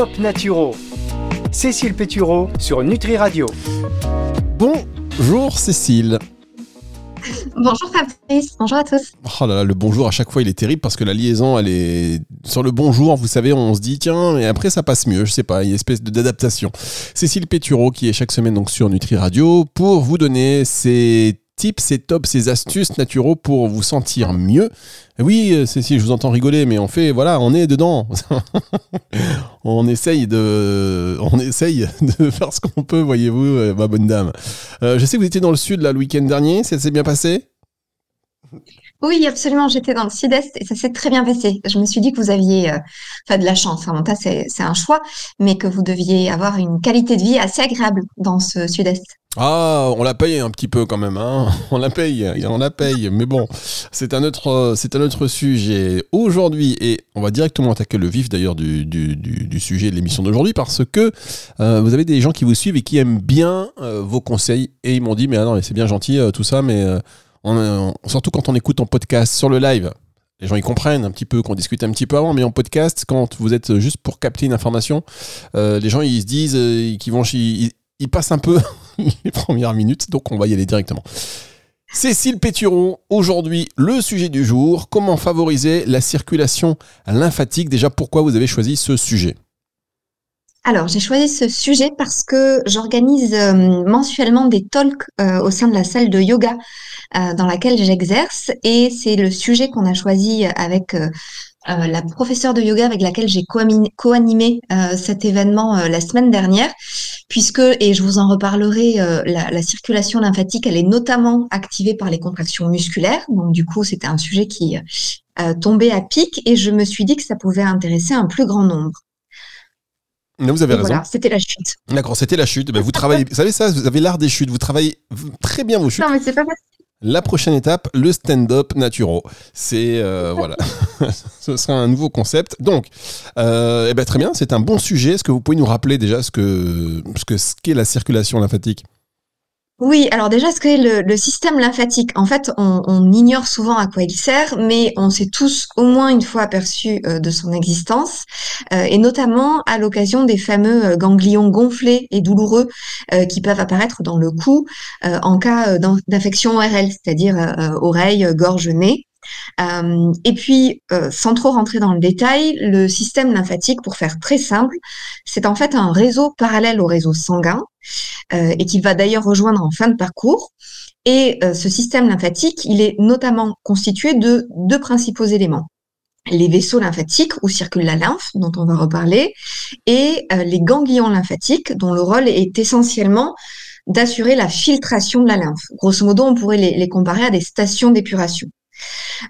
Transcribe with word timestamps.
Top 0.00 0.18
Naturo. 0.18 0.74
Cécile 1.52 1.92
Pétureau 1.92 2.48
sur 2.58 2.82
Nutri 2.82 3.18
Radio. 3.18 3.44
Bonjour 4.58 5.58
Cécile. 5.58 6.18
Bonjour 7.54 7.90
Fabrice, 7.92 8.56
bonjour 8.58 8.78
à 8.78 8.84
tous. 8.84 9.12
Oh 9.42 9.46
là 9.46 9.56
là, 9.56 9.64
le 9.64 9.74
bonjour 9.74 10.08
à 10.08 10.10
chaque 10.10 10.30
fois 10.30 10.40
il 10.40 10.48
est 10.48 10.58
terrible 10.58 10.80
parce 10.80 10.96
que 10.96 11.04
la 11.04 11.12
liaison 11.12 11.58
elle 11.58 11.68
est 11.68 12.22
sur 12.46 12.62
le 12.62 12.70
bonjour, 12.70 13.14
vous 13.16 13.26
savez, 13.26 13.52
on 13.52 13.74
se 13.74 13.80
dit 13.80 13.98
tiens, 13.98 14.38
et 14.38 14.46
après 14.46 14.70
ça 14.70 14.82
passe 14.82 15.06
mieux, 15.06 15.26
je 15.26 15.32
sais 15.32 15.42
pas, 15.42 15.62
il 15.62 15.66
y 15.66 15.68
a 15.68 15.70
une 15.72 15.74
espèce 15.74 16.02
de- 16.02 16.10
d'adaptation. 16.10 16.72
Cécile 17.12 17.46
Pétureau 17.46 17.90
qui 17.90 18.08
est 18.08 18.14
chaque 18.14 18.32
semaine 18.32 18.54
donc 18.54 18.70
sur 18.70 18.88
Nutri 18.88 19.16
Radio 19.16 19.66
pour 19.74 20.00
vous 20.00 20.16
donner 20.16 20.64
ses 20.64 21.39
tips, 21.60 21.82
ses 21.82 21.98
tops, 21.98 22.48
astuces 22.48 22.96
naturaux 22.96 23.36
pour 23.36 23.68
vous 23.68 23.82
sentir 23.82 24.32
mieux. 24.32 24.70
Oui, 25.18 25.52
euh, 25.52 25.66
Cécile, 25.66 25.98
je 26.00 26.04
vous 26.04 26.10
entends 26.10 26.30
rigoler, 26.30 26.64
mais 26.64 26.78
on 26.78 26.88
fait, 26.88 27.12
voilà, 27.12 27.38
on 27.38 27.52
est 27.52 27.66
dedans. 27.66 28.08
on 29.64 29.86
essaye 29.86 30.26
de, 30.26 31.18
on 31.20 31.38
essaye 31.38 31.86
de 32.00 32.30
faire 32.30 32.50
ce 32.54 32.60
qu'on 32.60 32.82
peut, 32.82 33.00
voyez-vous, 33.00 33.44
euh, 33.44 33.74
ma 33.74 33.88
bonne 33.88 34.06
dame. 34.06 34.32
Euh, 34.82 34.98
je 34.98 35.04
sais 35.04 35.18
que 35.18 35.20
vous 35.20 35.26
étiez 35.26 35.42
dans 35.42 35.50
le 35.50 35.58
sud 35.58 35.82
là 35.82 35.92
le 35.92 35.98
week-end 35.98 36.22
dernier, 36.22 36.64
ça 36.64 36.78
s'est 36.78 36.90
bien 36.90 37.02
passé? 37.04 37.44
Oui, 39.02 39.26
absolument, 39.26 39.68
j'étais 39.68 39.94
dans 39.94 40.04
le 40.04 40.10
sud-est 40.10 40.50
et 40.56 40.64
ça 40.66 40.74
s'est 40.74 40.92
très 40.92 41.08
bien 41.08 41.24
passé. 41.24 41.60
Je 41.66 41.78
me 41.78 41.86
suis 41.86 42.02
dit 42.02 42.12
que 42.12 42.20
vous 42.20 42.30
aviez, 42.30 42.70
euh, 42.70 43.36
de 43.38 43.44
la 43.44 43.54
chance, 43.54 43.88
hein, 43.88 44.04
ça 44.06 44.14
c'est 44.14 44.62
un 44.62 44.74
choix, 44.74 45.00
mais 45.38 45.56
que 45.56 45.66
vous 45.66 45.82
deviez 45.82 46.30
avoir 46.30 46.58
une 46.58 46.80
qualité 46.82 47.16
de 47.16 47.22
vie 47.22 47.38
assez 47.38 47.62
agréable 47.62 48.02
dans 48.18 48.40
ce 48.40 48.66
sud-est. 48.66 49.02
Ah, 49.36 49.90
on 49.96 50.02
la 50.02 50.12
paye 50.14 50.40
un 50.40 50.50
petit 50.50 50.66
peu 50.68 50.84
quand 50.86 50.98
même, 50.98 51.16
hein. 51.16 51.48
On 51.70 51.78
la 51.78 51.88
paye, 51.88 52.26
on 52.48 52.58
la 52.58 52.70
paye. 52.70 53.08
Mais 53.12 53.26
bon, 53.26 53.46
c'est 53.92 54.12
un 54.12 54.24
autre, 54.24 54.74
c'est 54.76 54.96
un 54.96 55.00
autre 55.00 55.28
sujet 55.28 56.02
aujourd'hui 56.10 56.76
et 56.80 56.98
on 57.14 57.22
va 57.22 57.30
directement 57.30 57.70
attaquer 57.70 57.96
le 57.96 58.08
vif 58.08 58.28
d'ailleurs 58.28 58.56
du, 58.56 58.84
du, 58.84 59.14
du- 59.14 59.60
sujet 59.60 59.90
de 59.90 59.94
l'émission 59.94 60.24
d'aujourd'hui 60.24 60.52
parce 60.52 60.82
que 60.84 61.12
euh, 61.60 61.80
vous 61.80 61.94
avez 61.94 62.04
des 62.04 62.20
gens 62.20 62.32
qui 62.32 62.44
vous 62.44 62.54
suivent 62.56 62.76
et 62.76 62.82
qui 62.82 62.98
aiment 62.98 63.20
bien 63.20 63.68
euh, 63.80 64.02
vos 64.02 64.20
conseils 64.20 64.70
et 64.82 64.96
ils 64.96 65.00
m'ont 65.02 65.14
dit 65.14 65.28
mais 65.28 65.36
ah 65.36 65.44
non 65.44 65.60
c'est 65.62 65.74
bien 65.74 65.86
gentil 65.86 66.18
tout 66.34 66.42
ça 66.42 66.60
mais 66.62 66.84
euh, 67.44 67.90
surtout 68.06 68.30
quand 68.30 68.48
on 68.48 68.54
écoute 68.54 68.80
en 68.80 68.86
podcast 68.86 69.34
sur 69.34 69.48
le 69.48 69.58
live. 69.58 69.92
Les 70.40 70.48
gens 70.48 70.56
ils 70.56 70.62
comprennent 70.62 71.04
un 71.04 71.10
petit 71.10 71.26
peu, 71.26 71.42
qu'on 71.42 71.54
discute 71.54 71.82
un 71.84 71.90
petit 71.90 72.06
peu 72.06 72.16
avant, 72.16 72.32
mais 72.32 72.42
en 72.42 72.50
podcast, 72.50 73.04
quand 73.06 73.36
vous 73.36 73.52
êtes 73.52 73.78
juste 73.78 73.98
pour 73.98 74.18
capter 74.18 74.46
une 74.46 74.54
information, 74.54 75.02
euh, 75.54 75.78
les 75.78 75.90
gens 75.90 76.00
ils 76.00 76.22
se 76.22 76.26
disent 76.26 76.56
euh, 76.56 76.96
qu'ils 76.96 77.12
vont, 77.12 77.22
ils, 77.24 77.70
ils 77.98 78.08
passent 78.08 78.32
un 78.32 78.38
peu 78.38 78.58
les 79.24 79.30
premières 79.30 79.74
minutes, 79.74 80.10
donc 80.10 80.32
on 80.32 80.38
va 80.38 80.46
y 80.46 80.54
aller 80.54 80.66
directement. 80.66 81.02
Cécile 81.92 82.38
Péturon, 82.38 82.98
aujourd'hui, 83.10 83.68
le 83.76 84.00
sujet 84.00 84.28
du 84.28 84.44
jour, 84.44 84.88
comment 84.88 85.16
favoriser 85.16 85.84
la 85.86 86.00
circulation 86.00 86.76
lymphatique? 87.06 87.68
Déjà, 87.68 87.90
pourquoi 87.90 88.22
vous 88.22 88.36
avez 88.36 88.46
choisi 88.46 88.76
ce 88.76 88.96
sujet? 88.96 89.34
Alors, 90.62 90.88
j'ai 90.88 91.00
choisi 91.00 91.26
ce 91.26 91.48
sujet 91.48 91.90
parce 91.96 92.22
que 92.22 92.60
j'organise 92.66 93.32
euh, 93.32 93.54
mensuellement 93.86 94.46
des 94.46 94.66
talks 94.66 95.04
euh, 95.18 95.40
au 95.40 95.50
sein 95.50 95.68
de 95.68 95.74
la 95.74 95.84
salle 95.84 96.10
de 96.10 96.20
yoga 96.20 96.58
euh, 97.16 97.32
dans 97.32 97.46
laquelle 97.46 97.82
j'exerce 97.82 98.50
et 98.62 98.90
c'est 98.90 99.16
le 99.16 99.30
sujet 99.30 99.70
qu'on 99.70 99.86
a 99.86 99.94
choisi 99.94 100.44
avec 100.44 100.94
la 101.66 102.02
professeure 102.02 102.52
de 102.52 102.60
yoga 102.60 102.84
avec 102.84 103.00
laquelle 103.00 103.28
j'ai 103.28 103.44
co-animé 103.44 104.60
cet 104.96 105.24
événement 105.24 105.76
la 105.76 106.00
semaine 106.00 106.30
dernière, 106.30 106.72
puisque, 107.28 107.60
et 107.80 107.92
je 107.92 108.02
vous 108.02 108.18
en 108.18 108.28
reparlerai, 108.28 108.94
la, 109.26 109.50
la 109.50 109.62
circulation 109.62 110.20
lymphatique, 110.20 110.66
elle 110.66 110.76
est 110.76 110.82
notamment 110.82 111.48
activée 111.50 111.94
par 111.94 112.08
les 112.08 112.18
contractions 112.18 112.68
musculaires. 112.68 113.22
Donc, 113.28 113.52
du 113.52 113.66
coup, 113.66 113.84
c'était 113.84 114.06
un 114.06 114.16
sujet 114.16 114.46
qui 114.46 114.78
tombait 115.60 115.90
à 115.90 116.00
pic 116.00 116.40
et 116.46 116.56
je 116.56 116.70
me 116.70 116.84
suis 116.84 117.04
dit 117.04 117.16
que 117.16 117.24
ça 117.24 117.36
pouvait 117.36 117.62
intéresser 117.62 118.14
un 118.14 118.26
plus 118.26 118.46
grand 118.46 118.64
nombre. 118.64 118.98
Non, 120.40 120.52
Vous 120.54 120.62
avez 120.62 120.72
Et 120.72 120.76
raison. 120.76 120.88
voilà, 120.88 121.04
c'était 121.04 121.28
la 121.28 121.38
chute. 121.38 121.76
D'accord, 121.88 122.16
c'était 122.16 122.36
la 122.36 122.46
chute. 122.46 122.72
Ben, 122.72 122.82
vous 122.82 122.92
travaillez, 122.92 123.24
vous 123.28 123.34
savez 123.34 123.52
ça, 123.52 123.70
vous 123.70 123.86
avez 123.86 124.00
l'art 124.00 124.18
des 124.18 124.28
chutes. 124.28 124.50
Vous 124.50 124.58
travaillez 124.58 124.98
très 125.42 125.64
bien 125.64 125.78
vos 125.78 125.90
chutes. 125.90 126.04
Non, 126.04 126.10
mais 126.10 126.20
c'est 126.22 126.32
pas 126.32 126.42
facile. 126.44 126.64
La 127.02 127.22
prochaine 127.22 127.54
étape, 127.54 127.88
le 127.94 128.12
stand-up 128.12 128.74
naturo. 128.74 129.22
C'est 129.54 130.00
euh, 130.02 130.32
voilà, 130.36 130.56
ce 131.40 131.56
sera 131.56 131.74
un 131.74 131.88
nouveau 131.88 132.10
concept. 132.10 132.56
Donc, 132.60 132.86
euh, 133.38 133.88
eh 133.90 133.94
ben, 133.94 134.04
très 134.04 134.18
bien, 134.18 134.32
c'est 134.34 134.52
un 134.52 134.60
bon 134.60 134.78
sujet. 134.78 135.12
Est-ce 135.12 135.24
que 135.24 135.32
vous 135.32 135.40
pouvez 135.40 135.56
nous 135.56 135.64
rappeler 135.64 135.96
déjà 135.96 136.22
ce 136.22 136.30
que 136.30 137.02
ce 137.16 137.24
que 137.24 137.36
ce 137.38 137.54
qu'est 137.62 137.74
la 137.74 137.84
circulation 137.86 138.38
lymphatique? 138.40 138.84
Oui, 139.80 140.08
alors 140.10 140.28
déjà, 140.28 140.52
ce 140.52 140.60
qu'est 140.60 140.76
le, 140.76 141.16
système 141.16 141.58
lymphatique, 141.58 142.10
en 142.14 142.26
fait, 142.26 142.50
on, 142.58 143.10
ignore 143.12 143.46
souvent 143.46 143.76
à 143.76 143.86
quoi 143.86 144.02
il 144.02 144.10
sert, 144.10 144.58
mais 144.58 144.92
on 144.98 145.08
s'est 145.08 145.30
tous 145.30 145.68
au 145.76 145.84
moins 145.84 146.08
une 146.08 146.20
fois 146.20 146.42
aperçu 146.42 147.00
euh, 147.06 147.18
de 147.18 147.30
son 147.30 147.50
existence, 147.52 148.24
euh, 148.74 148.82
et 148.84 148.98
notamment 148.98 149.62
à 149.62 149.78
l'occasion 149.78 150.24
des 150.24 150.36
fameux 150.36 150.84
euh, 150.84 150.96
ganglions 150.98 151.48
gonflés 151.48 152.08
et 152.10 152.20
douloureux 152.20 152.68
qui 153.28 153.40
peuvent 153.40 153.58
apparaître 153.58 154.02
dans 154.02 154.18
le 154.18 154.30
cou 154.30 154.66
en 155.02 155.38
cas 155.38 155.78
d'in- 155.78 155.98
d'infection 156.06 156.56
ORL, 156.56 156.90
c'est-à-dire 156.90 157.36
oreille, 157.80 158.26
gorge, 158.34 158.68
nez. 158.68 159.06
Euh, 159.60 160.12
et 160.24 160.34
puis, 160.34 160.82
euh, 160.92 161.10
sans 161.10 161.34
trop 161.34 161.50
rentrer 161.50 161.78
dans 161.78 161.92
le 161.92 162.00
détail, 162.00 162.56
le 162.60 162.88
système 162.88 163.32
lymphatique, 163.32 163.82
pour 163.82 163.96
faire 163.96 164.18
très 164.18 164.38
simple, 164.38 164.76
c'est 165.24 165.46
en 165.46 165.54
fait 165.54 165.74
un 165.74 165.92
réseau 165.92 166.34
parallèle 166.36 166.80
au 166.80 166.86
réseau 166.86 167.12
sanguin 167.12 167.62
euh, 168.32 168.54
et 168.58 168.64
qui 168.66 168.80
va 168.80 168.94
d'ailleurs 168.94 169.24
rejoindre 169.24 169.62
en 169.62 169.70
fin 169.70 169.88
de 169.88 169.96
parcours. 169.96 170.52
Et 171.06 171.40
ce 171.42 171.70
système 171.70 172.10
lymphatique, 172.10 172.66
il 172.66 172.82
est 172.82 172.94
notamment 172.98 173.54
constitué 173.62 174.12
de 174.12 174.46
deux 174.54 174.78
principaux 174.78 175.24
éléments. 175.24 175.66
Les 176.30 176.46
vaisseaux 176.46 176.78
lymphatiques 176.78 177.32
où 177.42 177.48
circule 177.48 177.84
la 177.84 177.96
lymphe, 177.96 178.28
dont 178.34 178.52
on 178.58 178.66
va 178.66 178.76
reparler, 178.76 179.32
et 179.86 180.26
les 180.44 180.60
ganglions 180.60 181.08
lymphatiques, 181.08 181.74
dont 181.78 181.94
le 181.94 182.02
rôle 182.02 182.28
est 182.28 182.58
essentiellement 182.58 183.34
d'assurer 183.86 184.36
la 184.36 184.50
filtration 184.50 185.22
de 185.22 185.28
la 185.28 185.38
lymphe. 185.38 185.64
Grosso 185.78 186.04
modo, 186.04 186.24
on 186.24 186.34
pourrait 186.34 186.58
les 186.58 186.88
comparer 186.90 187.24
à 187.24 187.30
des 187.30 187.40
stations 187.40 187.90
d'épuration. 187.90 188.48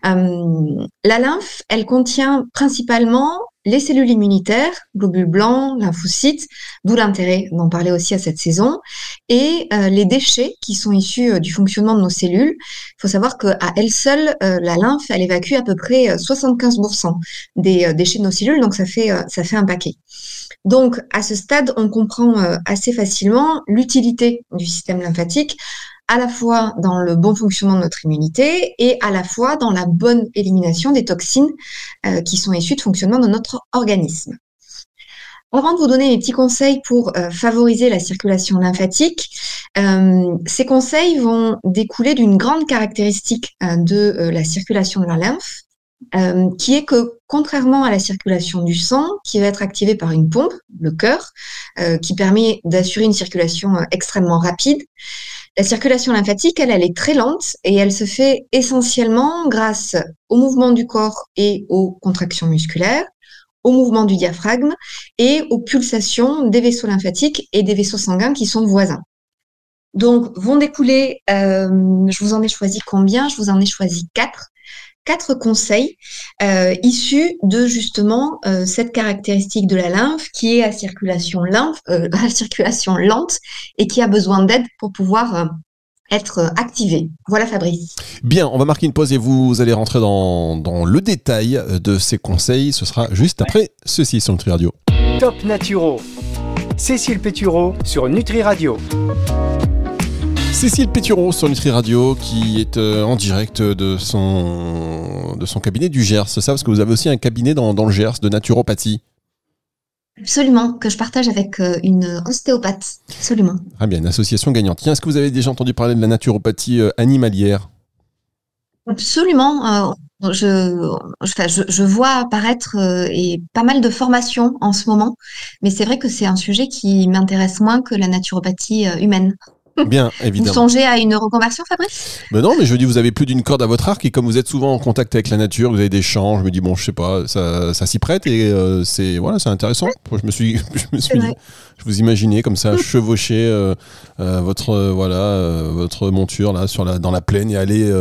Euh, 0.06 0.86
la 1.04 1.18
lymphe, 1.18 1.62
elle 1.68 1.86
contient 1.86 2.46
principalement 2.52 3.40
les 3.66 3.80
cellules 3.80 4.08
immunitaires, 4.08 4.72
globules 4.96 5.26
blancs, 5.26 5.78
lymphocytes, 5.80 6.48
d'où 6.84 6.94
l'intérêt 6.94 7.48
d'en 7.52 7.68
parler 7.68 7.90
aussi 7.90 8.14
à 8.14 8.18
cette 8.18 8.38
saison, 8.38 8.78
et 9.28 9.68
euh, 9.72 9.90
les 9.90 10.06
déchets 10.06 10.54
qui 10.62 10.74
sont 10.74 10.92
issus 10.92 11.32
euh, 11.32 11.38
du 11.40 11.52
fonctionnement 11.52 11.94
de 11.94 12.00
nos 12.00 12.10
cellules. 12.10 12.56
Il 12.58 13.00
faut 13.00 13.08
savoir 13.08 13.36
qu'à 13.36 13.58
elle 13.76 13.90
seule, 13.90 14.34
la 14.40 14.76
lymphe, 14.76 15.04
elle 15.10 15.22
évacue 15.22 15.54
à 15.54 15.62
peu 15.62 15.76
près 15.76 16.10
euh, 16.10 16.16
75% 16.16 17.14
des 17.56 17.92
déchets 17.92 18.18
de 18.18 18.24
nos 18.24 18.30
cellules, 18.30 18.60
donc 18.60 18.74
ça 18.74 18.86
fait, 18.86 19.10
ça 19.28 19.44
fait 19.44 19.56
un 19.56 19.64
paquet. 19.64 19.94
Donc, 20.64 21.00
à 21.12 21.22
ce 21.22 21.34
stade, 21.34 21.72
on 21.76 21.88
comprend 21.88 22.34
assez 22.66 22.92
facilement 22.92 23.62
l'utilité 23.66 24.44
du 24.52 24.66
système 24.66 25.00
lymphatique, 25.00 25.56
à 26.10 26.18
la 26.18 26.26
fois 26.26 26.74
dans 26.78 26.98
le 26.98 27.14
bon 27.14 27.36
fonctionnement 27.36 27.76
de 27.76 27.82
notre 27.82 28.04
immunité 28.04 28.74
et 28.78 28.98
à 29.00 29.12
la 29.12 29.22
fois 29.22 29.56
dans 29.56 29.70
la 29.70 29.86
bonne 29.86 30.26
élimination 30.34 30.90
des 30.90 31.04
toxines 31.04 31.50
euh, 32.04 32.20
qui 32.22 32.36
sont 32.36 32.52
issues 32.52 32.74
de 32.74 32.80
fonctionnement 32.80 33.20
de 33.20 33.28
notre 33.28 33.60
organisme. 33.72 34.36
Avant 35.52 35.72
de 35.72 35.78
vous 35.78 35.86
donner 35.86 36.08
mes 36.08 36.18
petits 36.18 36.32
conseils 36.32 36.80
pour 36.84 37.16
euh, 37.16 37.30
favoriser 37.30 37.88
la 37.88 38.00
circulation 38.00 38.58
lymphatique, 38.58 39.30
euh, 39.78 40.36
ces 40.46 40.66
conseils 40.66 41.18
vont 41.18 41.58
découler 41.62 42.16
d'une 42.16 42.36
grande 42.36 42.66
caractéristique 42.66 43.56
de 43.60 44.30
la 44.32 44.42
circulation 44.42 45.02
de 45.02 45.06
la 45.06 45.16
lymphe, 45.16 45.62
qui 46.58 46.74
est 46.74 46.84
que 46.84 47.18
contrairement 47.28 47.84
à 47.84 47.90
la 47.90 48.00
circulation 48.00 48.62
du 48.62 48.74
sang, 48.74 49.06
qui 49.24 49.38
va 49.38 49.46
être 49.46 49.62
activée 49.62 49.94
par 49.94 50.10
une 50.10 50.28
pompe, 50.28 50.54
le 50.80 50.90
cœur, 50.90 51.32
qui 52.02 52.14
permet 52.14 52.60
d'assurer 52.64 53.04
une 53.04 53.12
circulation 53.12 53.76
extrêmement 53.92 54.38
rapide, 54.38 54.82
la 55.56 55.64
circulation 55.64 56.12
lymphatique, 56.12 56.60
elle, 56.60 56.70
elle 56.70 56.84
est 56.84 56.96
très 56.96 57.14
lente 57.14 57.56
et 57.64 57.74
elle 57.74 57.92
se 57.92 58.04
fait 58.04 58.46
essentiellement 58.52 59.48
grâce 59.48 59.96
au 60.28 60.36
mouvement 60.36 60.72
du 60.72 60.86
corps 60.86 61.26
et 61.36 61.66
aux 61.68 61.98
contractions 62.00 62.46
musculaires, 62.46 63.04
au 63.64 63.72
mouvement 63.72 64.04
du 64.04 64.16
diaphragme 64.16 64.74
et 65.18 65.42
aux 65.50 65.58
pulsations 65.58 66.48
des 66.48 66.60
vaisseaux 66.60 66.86
lymphatiques 66.86 67.48
et 67.52 67.62
des 67.62 67.74
vaisseaux 67.74 67.98
sanguins 67.98 68.32
qui 68.32 68.46
sont 68.46 68.64
voisins. 68.64 69.02
Donc, 69.92 70.38
vont 70.38 70.56
découler, 70.56 71.20
euh, 71.28 71.68
je 72.08 72.24
vous 72.24 72.32
en 72.32 72.42
ai 72.42 72.48
choisi 72.48 72.78
combien? 72.86 73.28
Je 73.28 73.36
vous 73.36 73.50
en 73.50 73.60
ai 73.60 73.66
choisi 73.66 74.08
quatre. 74.14 74.50
Quatre 75.04 75.34
conseils 75.34 75.96
euh, 76.42 76.74
issus 76.82 77.38
de 77.42 77.66
justement 77.66 78.38
euh, 78.46 78.66
cette 78.66 78.92
caractéristique 78.92 79.66
de 79.66 79.76
la 79.76 79.88
lymphe 79.88 80.28
qui 80.30 80.58
est 80.58 80.62
à 80.62 80.72
circulation, 80.72 81.42
lymphe, 81.42 81.80
euh, 81.88 82.08
à 82.24 82.28
circulation 82.28 82.96
lente 82.96 83.38
et 83.78 83.86
qui 83.86 84.02
a 84.02 84.08
besoin 84.08 84.44
d'aide 84.44 84.64
pour 84.78 84.92
pouvoir 84.92 85.34
euh, 85.34 85.44
être 86.10 86.52
activé. 86.56 87.08
Voilà 87.28 87.46
Fabrice. 87.46 87.94
Bien, 88.24 88.48
on 88.48 88.58
va 88.58 88.64
marquer 88.64 88.86
une 88.86 88.92
pause 88.92 89.12
et 89.12 89.16
vous 89.16 89.60
allez 89.60 89.72
rentrer 89.72 90.00
dans, 90.00 90.56
dans 90.56 90.84
le 90.84 91.00
détail 91.00 91.60
de 91.82 91.98
ces 91.98 92.18
conseils. 92.18 92.72
Ce 92.72 92.84
sera 92.84 93.08
juste 93.12 93.40
après 93.42 93.70
ceci 93.86 94.20
sur 94.20 94.32
Nutri 94.32 94.50
Radio. 94.50 94.72
Top 95.20 95.44
Naturo. 95.44 96.00
Cécile 96.76 97.20
Pétureau 97.20 97.74
sur 97.84 98.08
Nutri 98.08 98.42
Radio. 98.42 98.76
Cécile 100.60 100.88
Pétureau 100.88 101.32
sur 101.32 101.48
Nutri 101.48 101.70
Radio 101.70 102.14
qui 102.14 102.60
est 102.60 102.76
euh, 102.76 103.02
en 103.02 103.16
direct 103.16 103.62
de 103.62 103.96
son, 103.96 105.34
de 105.34 105.46
son 105.46 105.58
cabinet 105.58 105.88
du 105.88 106.04
Gers. 106.04 106.28
C'est 106.28 106.42
ça 106.42 106.52
parce 106.52 106.62
que 106.62 106.70
vous 106.70 106.80
avez 106.80 106.92
aussi 106.92 107.08
un 107.08 107.16
cabinet 107.16 107.54
dans, 107.54 107.72
dans 107.72 107.86
le 107.86 107.90
Gers 107.90 108.20
de 108.20 108.28
naturopathie. 108.28 109.00
Absolument, 110.20 110.74
que 110.74 110.90
je 110.90 110.98
partage 110.98 111.28
avec 111.28 111.60
euh, 111.60 111.78
une 111.82 112.22
ostéopathe. 112.26 112.96
Absolument. 113.08 113.54
Ah 113.78 113.86
bien, 113.86 114.00
une 114.00 114.06
association 114.06 114.50
gagnante. 114.50 114.80
Tiens, 114.82 114.92
est-ce 114.92 115.00
que 115.00 115.08
vous 115.08 115.16
avez 115.16 115.30
déjà 115.30 115.50
entendu 115.50 115.72
parler 115.72 115.94
de 115.94 116.00
la 116.02 116.08
naturopathie 116.08 116.82
euh, 116.82 116.90
animalière? 116.98 117.70
Absolument. 118.86 119.64
Euh, 119.64 120.30
je, 120.30 120.94
je, 121.22 121.62
je, 121.66 121.82
vois 121.82 122.16
apparaître 122.16 122.76
et 123.10 123.40
pas 123.54 123.62
mal 123.62 123.80
de 123.80 123.88
formations 123.88 124.58
en 124.60 124.74
ce 124.74 124.90
moment, 124.90 125.16
mais 125.62 125.70
c'est 125.70 125.86
vrai 125.86 125.98
que 125.98 126.10
c'est 126.10 126.26
un 126.26 126.36
sujet 126.36 126.68
qui 126.68 127.08
m'intéresse 127.08 127.60
moins 127.60 127.80
que 127.80 127.94
la 127.94 128.08
naturopathie 128.08 128.84
humaine. 129.00 129.36
Bien, 129.84 130.10
évidemment. 130.20 130.48
Vous 130.48 130.54
songez 130.54 130.82
à 130.82 130.98
une 130.98 131.14
reconversion, 131.14 131.64
Fabrice? 131.68 132.20
Mais 132.32 132.40
non, 132.40 132.54
mais 132.58 132.66
je 132.66 132.74
dis, 132.76 132.84
vous 132.84 132.98
avez 132.98 133.12
plus 133.12 133.26
d'une 133.26 133.42
corde 133.42 133.62
à 133.62 133.66
votre 133.66 133.88
arc 133.88 134.04
et 134.04 134.10
comme 134.10 134.24
vous 134.24 134.38
êtes 134.38 134.48
souvent 134.48 134.72
en 134.72 134.78
contact 134.78 135.14
avec 135.14 135.28
la 135.30 135.36
nature, 135.36 135.70
vous 135.70 135.78
avez 135.78 135.88
des 135.88 136.02
champs, 136.02 136.38
je 136.38 136.44
me 136.44 136.50
dis, 136.50 136.60
bon, 136.60 136.74
je 136.74 136.84
sais 136.84 136.92
pas, 136.92 137.26
ça, 137.26 137.74
ça 137.74 137.86
s'y 137.86 137.98
prête 137.98 138.26
et 138.26 138.50
euh, 138.50 138.84
c'est 138.84 139.18
voilà, 139.18 139.38
c'est 139.38 139.48
intéressant. 139.48 139.88
Je 140.10 140.26
me 140.26 140.30
suis, 140.30 140.56
je 140.74 140.84
me 140.92 141.00
suis 141.00 141.20
je 141.20 141.84
vous 141.84 141.98
imaginais 141.98 142.42
comme 142.42 142.56
ça 142.56 142.76
chevaucher 142.76 143.46
euh, 143.46 143.74
euh, 144.20 144.40
votre 144.40 144.90
voilà 144.90 145.62
votre 145.70 146.10
monture 146.10 146.52
là 146.52 146.66
sur 146.66 146.84
la 146.84 146.98
dans 146.98 147.10
la 147.10 147.20
plaine 147.20 147.50
et 147.50 147.56
aller 147.56 147.92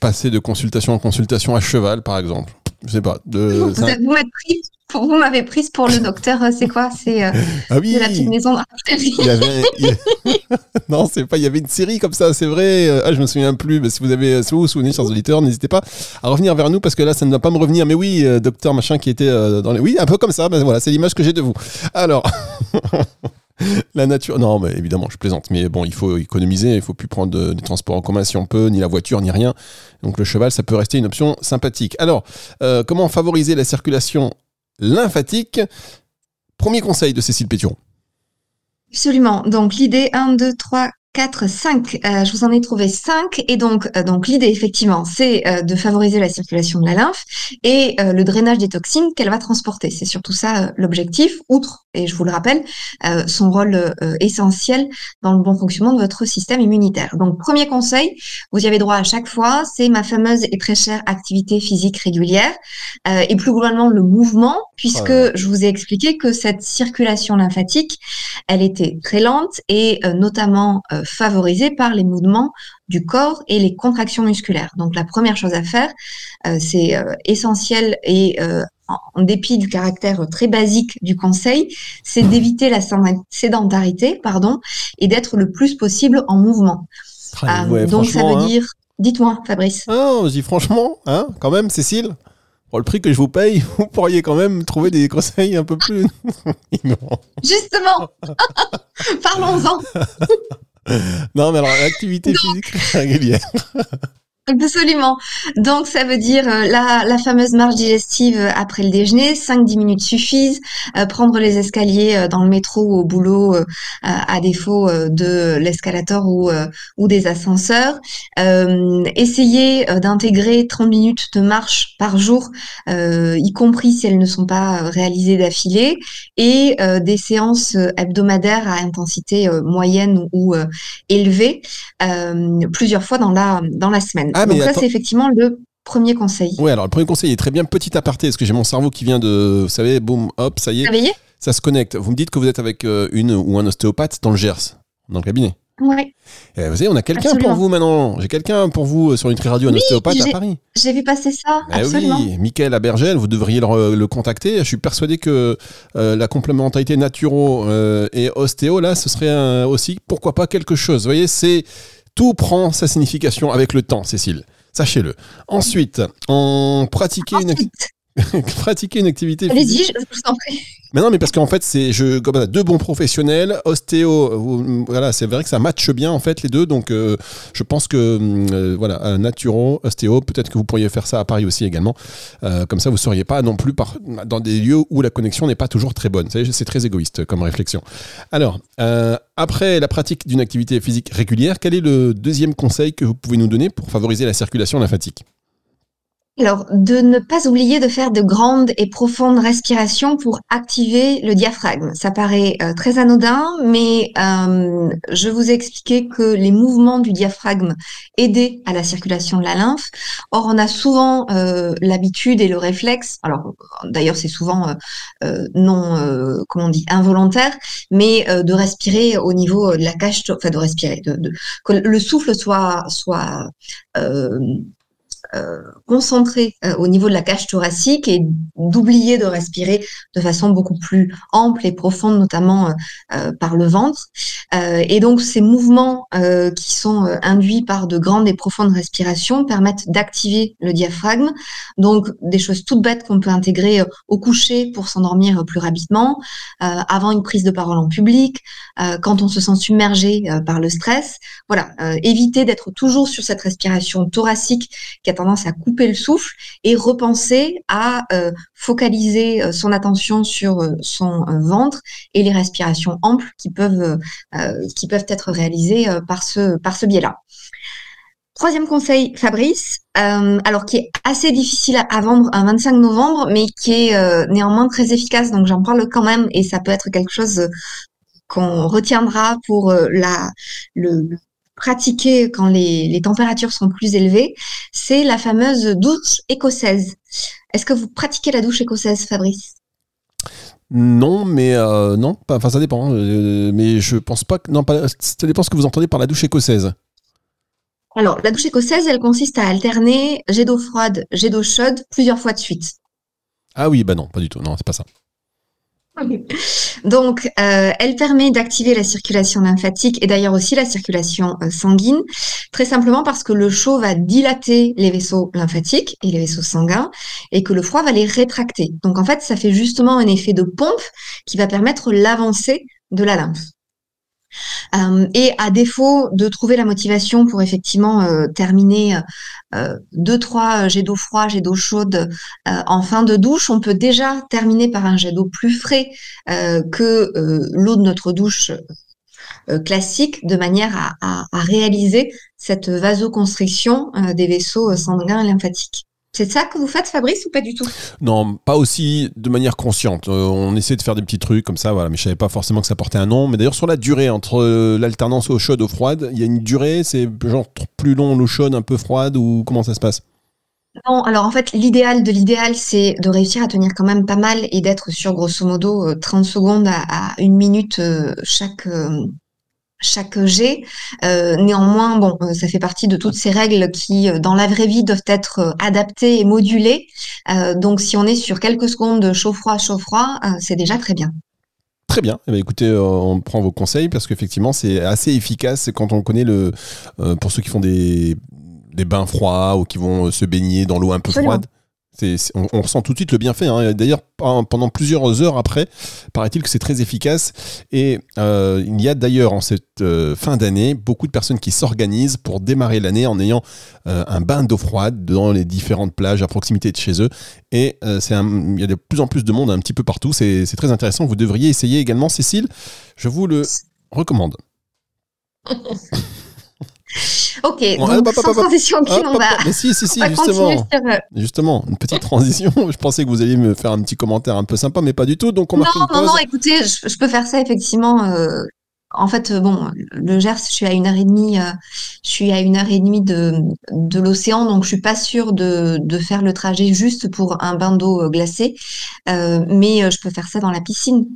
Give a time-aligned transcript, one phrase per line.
[0.00, 2.52] passer de consultation en consultation à cheval, par exemple.
[2.86, 3.18] Je sais pas.
[3.26, 3.82] De, vous, vous
[4.12, 4.60] m'avez pris,
[4.94, 6.38] vous m'avez prise pour le docteur.
[6.56, 6.90] C'est quoi?
[6.90, 7.22] C'est
[7.70, 7.96] ah oui.
[8.00, 8.56] la petite maison.
[8.88, 9.62] il y avait,
[10.88, 11.36] non, c'est pas.
[11.36, 12.88] Il y avait une série comme ça, c'est vrai.
[13.04, 13.80] Ah, je me souviens plus.
[13.80, 15.82] Mais si vous avez, si vous vous souvenez, chers auditeurs, n'hésitez pas
[16.22, 17.86] à revenir vers nous parce que là, ça ne va pas me revenir.
[17.86, 19.30] Mais oui, docteur machin qui était
[19.62, 19.80] dans les.
[19.80, 20.48] Oui, un peu comme ça.
[20.50, 21.54] Mais voilà, c'est l'image que j'ai de vous.
[21.94, 22.22] Alors.
[23.94, 24.38] la nature.
[24.38, 25.50] Non, mais évidemment, je plaisante.
[25.50, 26.74] Mais bon, il faut économiser.
[26.74, 29.30] Il faut plus prendre des transports en commun si on peut, ni la voiture, ni
[29.30, 29.54] rien.
[30.02, 31.96] Donc le cheval, ça peut rester une option sympathique.
[31.98, 32.24] Alors,
[32.62, 34.32] euh, comment favoriser la circulation
[34.78, 35.60] lymphatique
[36.58, 37.76] Premier conseil de Cécile Péturon.
[38.90, 39.42] Absolument.
[39.42, 42.00] Donc l'idée 1, 2, 3, 4, 5.
[42.04, 43.42] Euh, je vous en ai trouvé 5.
[43.48, 47.24] Et donc, euh, donc l'idée, effectivement, c'est euh, de favoriser la circulation de la lymphe
[47.62, 49.90] et le drainage des toxines qu'elle va transporter.
[49.90, 52.62] C'est surtout ça l'objectif, outre, et je vous le rappelle,
[53.26, 54.88] son rôle essentiel
[55.22, 57.16] dans le bon fonctionnement de votre système immunitaire.
[57.16, 58.16] Donc, premier conseil,
[58.52, 61.98] vous y avez droit à chaque fois, c'est ma fameuse et très chère activité physique
[61.98, 62.52] régulière
[63.06, 67.98] et plus globalement le mouvement, puisque je vous ai expliqué que cette circulation lymphatique,
[68.48, 72.52] elle était très lente et notamment favorisée par les mouvements
[72.88, 74.72] du corps et les contractions musculaires.
[74.76, 75.92] Donc la première chose à faire,
[76.46, 81.74] euh, c'est euh, essentiel et euh, en dépit du caractère très basique du conseil,
[82.04, 82.78] c'est d'éviter la
[83.30, 84.60] sédentarité, pardon,
[84.98, 86.86] et d'être le plus possible en mouvement.
[87.88, 88.46] donc ça veut hein.
[88.46, 88.64] dire,
[89.00, 89.86] dites-moi, Fabrice.
[89.88, 92.14] Ah, je dis franchement, hein, quand même, Cécile.
[92.70, 95.64] Pour le prix que je vous paye, vous pourriez quand même trouver des conseils un
[95.64, 96.06] peu plus.
[97.42, 98.08] Justement,
[99.22, 99.80] parlons-en.
[101.34, 103.40] Non, mais alors, l'activité physique régulière.
[104.48, 105.18] Absolument.
[105.56, 109.76] Donc ça veut dire euh, la, la, fameuse marche digestive euh, après le déjeuner, 5-10
[109.76, 110.60] minutes suffisent.
[110.96, 113.56] Euh, prendre les escaliers dans le métro ou au boulot
[114.02, 116.50] à défaut de l'escalator ou,
[116.96, 117.98] ou des ascenseurs.
[118.36, 122.50] essayer d'intégrer 30 minutes de marche par jour,
[122.88, 125.98] y compris si elles ne sont pas réalisées d'affilée,
[126.36, 130.54] et des séances hebdomadaires à intensité moyenne ou
[131.08, 131.62] élevée
[132.72, 134.32] plusieurs fois dans la, dans la semaine.
[134.36, 136.54] Ah, Donc ça, c'est effectivement le premier conseil.
[136.58, 137.64] Oui, alors le premier conseil est très bien.
[137.64, 140.72] Petit aparté, est-ce que j'ai mon cerveau qui vient de, vous savez, boum, hop, ça
[140.72, 141.12] y est.
[141.38, 141.96] Ça se connecte.
[141.96, 144.78] Vous me dites que vous êtes avec euh, une ou un ostéopathe dans le Gers,
[145.08, 145.54] dans le cabinet.
[145.78, 146.14] Oui.
[146.56, 148.18] Eh, vous savez, on a quelqu'un pour vous maintenant.
[148.18, 150.56] J'ai quelqu'un pour vous euh, sur une Radio, un ostéopathe à Paris.
[150.74, 151.62] J'ai vu passer ça.
[151.70, 152.18] Eh absolument.
[152.18, 154.58] oui, Michael Abergel, vous devriez le, contacter.
[154.58, 155.58] Je suis persuadé que
[155.96, 157.66] euh, la complémentarité naturo
[158.12, 161.02] et ostéo, là, ce serait aussi, pourquoi pas, quelque chose.
[161.02, 161.64] Vous voyez, c'est
[162.16, 164.44] tout prend sa signification avec le temps, Cécile.
[164.72, 165.14] Sachez-le.
[165.46, 167.54] Ensuite, on pratiquait une,
[168.58, 170.60] pratiquer une activité Allez-y, je vous en prie.
[170.92, 175.26] Mais non, mais parce qu'en fait, c'est je comme deux bons professionnels, ostéo, voilà, c'est
[175.26, 176.64] vrai que ça matche bien en fait les deux.
[176.64, 177.16] Donc, euh,
[177.52, 181.24] je pense que euh, voilà, un naturo, ostéo, peut-être que vous pourriez faire ça à
[181.24, 181.94] Paris aussi également.
[182.44, 185.46] Euh, comme ça, vous seriez pas non plus par, dans des lieux où la connexion
[185.46, 186.28] n'est pas toujours très bonne.
[186.30, 187.82] C'est très égoïste comme réflexion.
[188.32, 188.60] Alors,
[189.36, 193.36] après la pratique d'une activité physique régulière, quel est le deuxième conseil que vous pouvez
[193.36, 195.24] nous donner pour favoriser la circulation lymphatique?
[196.38, 201.34] Alors, de ne pas oublier de faire de grandes et profondes respirations pour activer le
[201.34, 201.94] diaphragme.
[201.94, 207.12] Ça paraît euh, très anodin, mais euh, je vous ai expliqué que les mouvements du
[207.14, 207.74] diaphragme
[208.18, 209.88] aidaient à la circulation de la lymphe.
[210.30, 214.74] Or, on a souvent euh, l'habitude et le réflexe, alors d'ailleurs c'est souvent
[215.54, 217.56] non, comment on dit, involontaire,
[217.90, 221.32] mais de respirer au niveau de la cage, enfin de respirer, de,
[221.64, 223.50] que le souffle soit soit
[225.86, 228.20] concentré euh, au niveau de la cage thoracique et
[228.56, 232.72] d'oublier de respirer de façon beaucoup plus ample et profonde, notamment
[233.12, 234.08] euh, par le ventre.
[234.52, 236.06] et donc ces mouvements
[236.56, 241.30] qui sont induits par de grandes et profondes respirations permettent d'activer le diaphragme.
[241.78, 246.20] Donc des choses toutes bêtes qu'on peut intégrer au coucher pour s'endormir plus rapidement,
[246.60, 248.42] avant une prise de parole en public,
[249.02, 251.18] quand on se sent submergé par le stress.
[251.48, 251.70] Voilà,
[252.02, 254.70] éviter d'être toujours sur cette respiration thoracique
[255.02, 258.06] qui a tendance à couper le souffle et repenser à
[258.54, 261.80] focaliser son attention sur son ventre
[262.14, 263.98] et les respirations amples qui peuvent,
[264.76, 267.16] qui peuvent être réalisées par ce, par ce biais-là.
[268.36, 273.46] Troisième conseil, Fabrice, euh, alors qui est assez difficile à, vendre un 25 novembre, mais
[273.46, 276.90] qui est euh, néanmoins très efficace, donc j'en parle quand même, et ça peut être
[276.90, 277.48] quelque chose
[278.28, 280.30] qu'on retiendra pour euh, la,
[280.74, 281.08] le,
[281.56, 284.34] pratiquer quand les, les, températures sont plus élevées,
[284.72, 286.94] c'est la fameuse douche écossaise.
[287.52, 289.54] Est-ce que vous pratiquez la douche écossaise, Fabrice?
[290.70, 292.90] Non, mais non, enfin ça dépend.
[292.90, 296.06] mais je pense pas que non, pas, ça dépend ce que vous entendez par la
[296.06, 296.72] douche écossaise.
[297.94, 302.18] Alors, la douche écossaise, elle consiste à alterner jet d'eau froide, jet d'eau chaude plusieurs
[302.18, 302.74] fois de suite.
[303.54, 304.40] Ah oui, bah non, pas du tout.
[304.40, 304.84] Non, c'est pas ça.
[306.84, 312.02] Donc, euh, elle permet d'activer la circulation lymphatique et d'ailleurs aussi la circulation euh, sanguine,
[312.52, 316.90] très simplement parce que le chaud va dilater les vaisseaux lymphatiques et les vaisseaux sanguins
[317.32, 318.70] et que le froid va les rétracter.
[318.82, 320.82] Donc, en fait, ça fait justement un effet de pompe
[321.24, 323.55] qui va permettre l'avancée de la lymphe.
[324.74, 328.98] Euh, et à défaut de trouver la motivation pour effectivement euh, terminer
[329.54, 332.10] euh, deux, trois jets d'eau froide, jets d'eau chaude
[332.46, 335.90] en fin de douche, on peut déjà terminer par un jet d'eau plus frais
[336.26, 337.12] que
[337.52, 338.52] l'eau de notre douche
[339.64, 345.85] classique de manière à, à réaliser cette vasoconstriction des vaisseaux sanguins et lymphatiques.
[346.16, 347.68] C'est ça que vous faites, Fabrice, ou pas du tout?
[348.00, 350.08] Non, pas aussi de manière consciente.
[350.08, 352.30] Euh, on essaie de faire des petits trucs comme ça, voilà, mais je savais pas
[352.30, 353.28] forcément que ça portait un nom.
[353.28, 356.24] Mais d'ailleurs, sur la durée entre euh, l'alternance eau chaude, eau froide, il y a
[356.24, 357.44] une durée, c'est genre
[357.76, 360.00] plus long l'eau chaude, un peu froide, ou comment ça se passe?
[360.88, 364.16] Non, alors en fait, l'idéal de l'idéal, c'est de réussir à tenir quand même pas
[364.16, 367.78] mal et d'être sur grosso modo 30 euh, secondes à, une minute
[368.22, 368.66] chaque,
[369.86, 370.62] chaque jet.
[371.04, 374.46] Euh, néanmoins, bon, euh, ça fait partie de toutes ces règles qui, euh, dans la
[374.46, 376.88] vraie vie, doivent être adaptées et modulées.
[377.56, 381.12] donc, si on est sur quelques secondes de chaud-froid, chaud-froid, c'est déjà très bien.
[381.86, 382.18] Très bien.
[382.26, 386.24] Eh ben, écoutez, on prend vos conseils parce qu'effectivement, c'est assez efficace quand on connaît
[386.24, 386.52] le.
[387.20, 388.16] pour ceux qui font des,
[388.74, 391.46] des bains froids ou qui vont se baigner dans l'eau un peu froide
[392.34, 393.46] on, ressent tout de suite le bienfait.
[393.46, 393.72] Hein.
[393.72, 395.68] D'ailleurs, pendant plusieurs heures après,
[396.12, 397.32] paraît-il que c'est très efficace.
[397.72, 401.50] Et euh, il y a d'ailleurs en cette euh, fin d'année beaucoup de personnes qui
[401.50, 403.42] s'organisent pour démarrer l'année en ayant
[403.86, 407.08] euh, un bain d'eau froide dans les différentes plages à proximité de chez eux.
[407.52, 410.12] Et il y a de plus en plus de monde un petit peu partout.
[410.12, 411.06] C'est très intéressant.
[411.06, 412.48] Vous devriez essayer également, Cécile.
[412.96, 413.42] Je vous le
[413.90, 414.36] recommande.
[417.42, 419.36] Ok, donc sans transition on va.
[419.44, 420.50] Mais si, si, si, justement.
[420.50, 422.52] Euh, justement, une petite transition.
[422.56, 425.04] je pensais que vous alliez me faire un petit commentaire un peu sympa, mais pas
[425.04, 425.32] du tout.
[425.32, 428.04] Donc on non, non, non, écoutez, je, peux faire ça effectivement.
[428.04, 428.44] Euh,
[428.96, 431.52] en fait, euh, bon, le Gers, je suis à une heure et demie, euh,
[432.02, 433.34] je suis à une heure et demie de,
[433.70, 437.54] de l'océan, donc je suis pas sûre de, de faire le trajet juste pour un
[437.54, 438.56] bain d'eau euh, glacée,
[439.06, 441.06] mais je peux faire ça dans la piscine.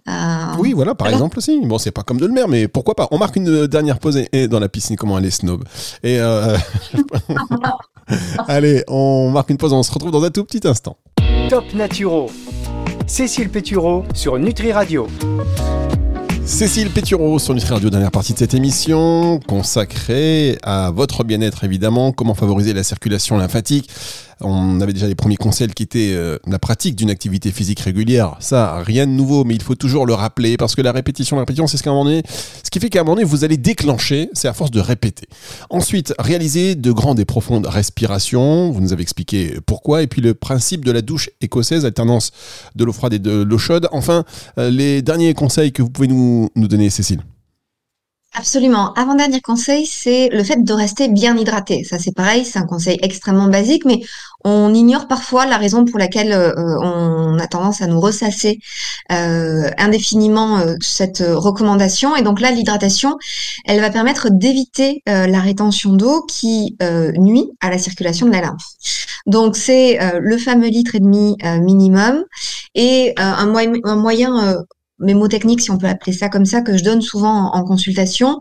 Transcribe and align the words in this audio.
oui, 0.58 0.72
voilà, 0.72 0.94
par 0.94 1.08
exemple 1.08 1.38
aussi. 1.38 1.60
Bon, 1.64 1.78
c'est 1.78 1.90
pas 1.90 2.02
comme 2.02 2.18
de 2.18 2.26
le 2.26 2.32
mer, 2.32 2.48
mais 2.48 2.68
pourquoi 2.68 2.94
pas? 2.94 3.08
On 3.10 3.18
marque 3.18 3.36
une 3.36 3.66
dernière 3.66 3.98
pause 3.98 4.20
et, 4.32 4.48
dans 4.48 4.60
la 4.60 4.68
piscine, 4.68 4.96
comment 4.96 5.18
elle 5.18 5.26
est 5.26 5.30
snob. 5.30 5.64
Et 6.02 6.18
allez, 8.48 8.84
on 8.88 9.30
marque 9.30 9.50
une 9.50 9.56
pause, 9.56 9.72
on 9.72 9.82
se 9.82 9.92
retrouve 9.92 10.12
dans 10.12 10.22
un 10.22 10.30
tout 10.30 10.44
petit 10.44 10.66
instant. 10.66 10.96
Top 11.48 11.64
Naturo. 11.74 12.30
Cécile 13.06 13.48
Pétureau 13.48 14.04
sur 14.14 14.38
Nutri 14.38 14.72
Radio. 14.72 15.08
Cécile 16.50 16.90
Pétureau 16.90 17.38
sur 17.38 17.54
Nutri 17.54 17.72
Radio, 17.72 17.90
dernière 17.90 18.10
partie 18.10 18.34
de 18.34 18.38
cette 18.38 18.54
émission 18.54 19.38
consacrée 19.46 20.58
à 20.64 20.90
votre 20.90 21.22
bien-être 21.22 21.62
évidemment, 21.62 22.10
comment 22.10 22.34
favoriser 22.34 22.74
la 22.74 22.82
circulation 22.82 23.38
lymphatique? 23.38 23.88
On 24.42 24.80
avait 24.80 24.92
déjà 24.92 25.06
les 25.06 25.14
premiers 25.14 25.36
conseils 25.36 25.68
qui 25.68 25.82
étaient 25.82 26.12
euh, 26.14 26.38
la 26.46 26.58
pratique 26.58 26.96
d'une 26.96 27.10
activité 27.10 27.50
physique 27.50 27.80
régulière. 27.80 28.36
Ça, 28.40 28.82
rien 28.82 29.06
de 29.06 29.12
nouveau, 29.12 29.44
mais 29.44 29.54
il 29.54 29.62
faut 29.62 29.74
toujours 29.74 30.06
le 30.06 30.14
rappeler 30.14 30.56
parce 30.56 30.74
que 30.74 30.82
la 30.82 30.92
répétition, 30.92 31.36
la 31.36 31.42
répétition, 31.42 31.66
c'est 31.66 31.76
ce 31.76 31.82
qu'à 31.82 31.90
un 31.90 31.92
moment 31.92 32.06
donné, 32.06 32.22
ce 32.62 32.70
qui 32.70 32.80
fait 32.80 32.88
qu'à 32.88 33.00
un 33.00 33.04
moment 33.04 33.16
donné, 33.16 33.26
vous 33.26 33.44
allez 33.44 33.56
déclencher, 33.56 34.30
c'est 34.32 34.48
à 34.48 34.52
force 34.52 34.70
de 34.70 34.80
répéter. 34.80 35.28
Ensuite, 35.68 36.14
réaliser 36.18 36.74
de 36.74 36.92
grandes 36.92 37.20
et 37.20 37.24
profondes 37.24 37.66
respirations. 37.66 38.70
Vous 38.70 38.80
nous 38.80 38.92
avez 38.92 39.02
expliqué 39.02 39.58
pourquoi. 39.66 40.02
Et 40.02 40.06
puis 40.06 40.22
le 40.22 40.34
principe 40.34 40.84
de 40.84 40.92
la 40.92 41.02
douche 41.02 41.30
écossaise, 41.40 41.84
alternance 41.84 42.32
de 42.76 42.84
l'eau 42.84 42.92
froide 42.92 43.12
et 43.12 43.18
de 43.18 43.42
l'eau 43.42 43.58
chaude. 43.58 43.88
Enfin, 43.92 44.24
euh, 44.58 44.70
les 44.70 45.02
derniers 45.02 45.34
conseils 45.34 45.72
que 45.72 45.82
vous 45.82 45.90
pouvez 45.90 46.08
nous, 46.08 46.48
nous 46.56 46.68
donner, 46.68 46.88
Cécile. 46.90 47.20
Absolument. 48.32 48.92
Avant-dernier 48.94 49.40
conseil, 49.40 49.86
c'est 49.86 50.28
le 50.28 50.44
fait 50.44 50.62
de 50.62 50.72
rester 50.72 51.08
bien 51.08 51.36
hydraté. 51.36 51.82
Ça, 51.82 51.98
c'est 51.98 52.14
pareil, 52.14 52.44
c'est 52.44 52.60
un 52.60 52.64
conseil 52.64 52.96
extrêmement 53.02 53.48
basique, 53.48 53.84
mais 53.84 54.00
on 54.44 54.72
ignore 54.72 55.08
parfois 55.08 55.46
la 55.46 55.56
raison 55.56 55.84
pour 55.84 55.98
laquelle 55.98 56.32
euh, 56.32 56.54
on 56.80 57.40
a 57.40 57.46
tendance 57.48 57.82
à 57.82 57.88
nous 57.88 58.00
ressasser 58.00 58.60
euh, 59.10 59.68
indéfiniment 59.78 60.58
euh, 60.58 60.76
cette 60.80 61.24
recommandation. 61.26 62.14
Et 62.14 62.22
donc 62.22 62.40
là, 62.40 62.52
l'hydratation, 62.52 63.16
elle 63.64 63.80
va 63.80 63.90
permettre 63.90 64.28
d'éviter 64.30 65.02
la 65.06 65.40
rétention 65.40 65.92
d'eau 65.92 66.22
qui 66.22 66.76
nuit 67.18 67.50
à 67.60 67.68
la 67.68 67.78
circulation 67.78 68.26
de 68.26 68.32
la 68.32 68.42
lymphe. 68.42 68.64
Donc 69.26 69.56
c'est 69.56 69.98
le 70.20 70.38
fameux 70.38 70.68
litre 70.68 70.94
et 70.94 71.00
demi 71.00 71.36
minimum 71.60 72.24
et 72.74 73.12
un, 73.16 73.52
un 73.84 73.96
moyen 73.96 74.64
mémotechnique, 75.00 75.60
si 75.60 75.70
on 75.70 75.78
peut 75.78 75.88
appeler 75.88 76.12
ça 76.12 76.28
comme 76.28 76.44
ça, 76.44 76.62
que 76.62 76.76
je 76.76 76.84
donne 76.84 77.02
souvent 77.02 77.52
en, 77.52 77.64
consultation, 77.64 78.40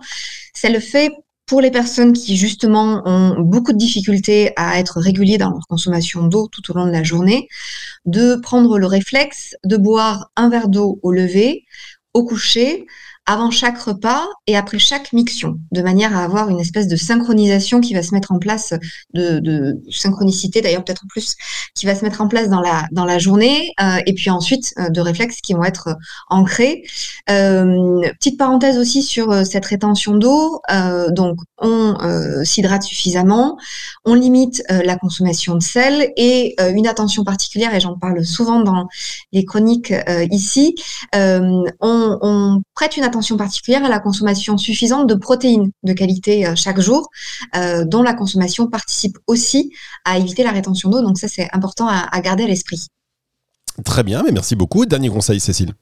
c'est 0.54 0.70
le 0.70 0.80
fait 0.80 1.12
pour 1.46 1.62
les 1.62 1.72
personnes 1.72 2.14
qui 2.14 2.38
justement 2.38 3.02
ont 3.06 3.40
beaucoup 3.40 3.74
de 3.74 3.78
difficultés 3.78 4.52
à 4.56 4.80
être 4.80 5.00
réguliers 5.00 5.40
dans 5.40 5.50
leur 5.50 5.68
consommation 5.68 6.28
d'eau 6.28 6.48
tout 6.52 6.70
au 6.70 6.76
long 6.76 6.86
de 6.86 6.92
la 6.92 7.04
journée, 7.04 7.48
de 8.06 8.36
prendre 8.36 8.78
le 8.78 8.86
réflexe 8.86 9.56
de 9.66 9.78
boire 9.78 10.32
un 10.36 10.50
verre 10.50 10.70
d'eau 10.70 11.00
au 11.02 11.12
lever, 11.12 11.66
au 12.14 12.24
coucher, 12.24 12.86
avant 13.30 13.52
chaque 13.52 13.78
repas 13.78 14.26
et 14.48 14.58
après 14.58 14.80
chaque 14.80 15.14
miction, 15.14 15.60
de 15.72 15.84
manière 15.84 16.18
à 16.18 16.24
avoir 16.24 16.50
une 16.50 16.60
espèce 16.60 16.88
de 16.88 16.96
synchronisation 16.96 17.80
qui 17.80 17.94
va 17.94 18.02
se 18.02 18.16
mettre 18.16 18.32
en 18.32 18.40
place, 18.40 18.74
de, 19.14 19.80
synchronicité 19.92 20.62
d'ailleurs 20.62 20.84
peut-être 20.84 21.06
plus, 21.08 21.36
qui 21.76 21.86
va 21.86 21.94
se 21.94 22.04
mettre 22.04 22.22
en 22.22 22.28
place 22.28 22.50
dans 22.50 22.60
la, 22.60 22.88
dans 22.92 23.06
la 23.06 23.20
journée, 23.20 23.70
euh, 23.82 24.00
et 24.08 24.16
puis 24.16 24.32
ensuite 24.32 24.74
euh, 24.80 24.90
de 24.90 25.00
réflexes 25.00 25.42
qui 25.42 25.54
vont 25.54 25.64
être 25.64 25.96
ancrés. 26.30 26.82
petite 27.28 28.40
parenthèse 28.40 28.80
aussi 28.80 29.04
sur 29.04 29.46
cette 29.46 29.68
rétention 29.68 30.16
d'eau, 30.16 30.62
donc 31.12 31.38
on 31.60 31.96
s'hydrate 32.44 32.82
suffisamment, 32.82 33.58
on 34.06 34.16
limite 34.16 34.64
la 34.70 34.96
consommation 34.96 35.54
de 35.54 35.62
sel 35.62 36.12
et 36.18 36.56
une 36.74 36.88
attention 36.88 37.24
particulière, 37.24 37.76
et 37.76 37.80
j'en 37.80 37.96
parle 37.96 38.26
souvent 38.26 38.62
dans 38.62 38.88
les 39.32 39.46
chroniques 39.46 39.94
ici, 40.32 40.74
on 41.14 42.62
prête 42.74 42.98
une 42.98 43.04
attention 43.04 43.19
particulière 43.38 43.84
à 43.86 43.90
la 43.90 44.00
consommation 44.00 44.58
suffisante 44.58 45.08
de 45.08 45.16
protéines 45.16 45.72
de 45.84 45.94
qualité 45.94 46.46
euh, 46.46 46.56
chaque 46.56 46.80
jour, 46.80 47.10
euh, 47.56 47.86
dont 47.86 48.02
la 48.02 48.14
consommation 48.14 48.68
participe 48.68 49.18
aussi 49.28 49.72
à 50.06 50.18
éviter 50.18 50.44
la 50.44 50.52
rétention 50.52 50.90
d'eau. 50.90 51.02
Donc 51.02 51.18
ça, 51.18 51.28
c'est 51.28 51.48
important 51.54 51.88
à 51.88 52.22
garder 52.22 52.44
à 52.44 52.48
l'esprit. 52.48 52.88
Très 53.84 54.04
bien, 54.04 54.24
mais 54.24 54.32
merci 54.32 54.56
beaucoup. 54.56 54.86
Dernier 54.86 55.10
conseil, 55.10 55.40
Cécile. 55.40 55.74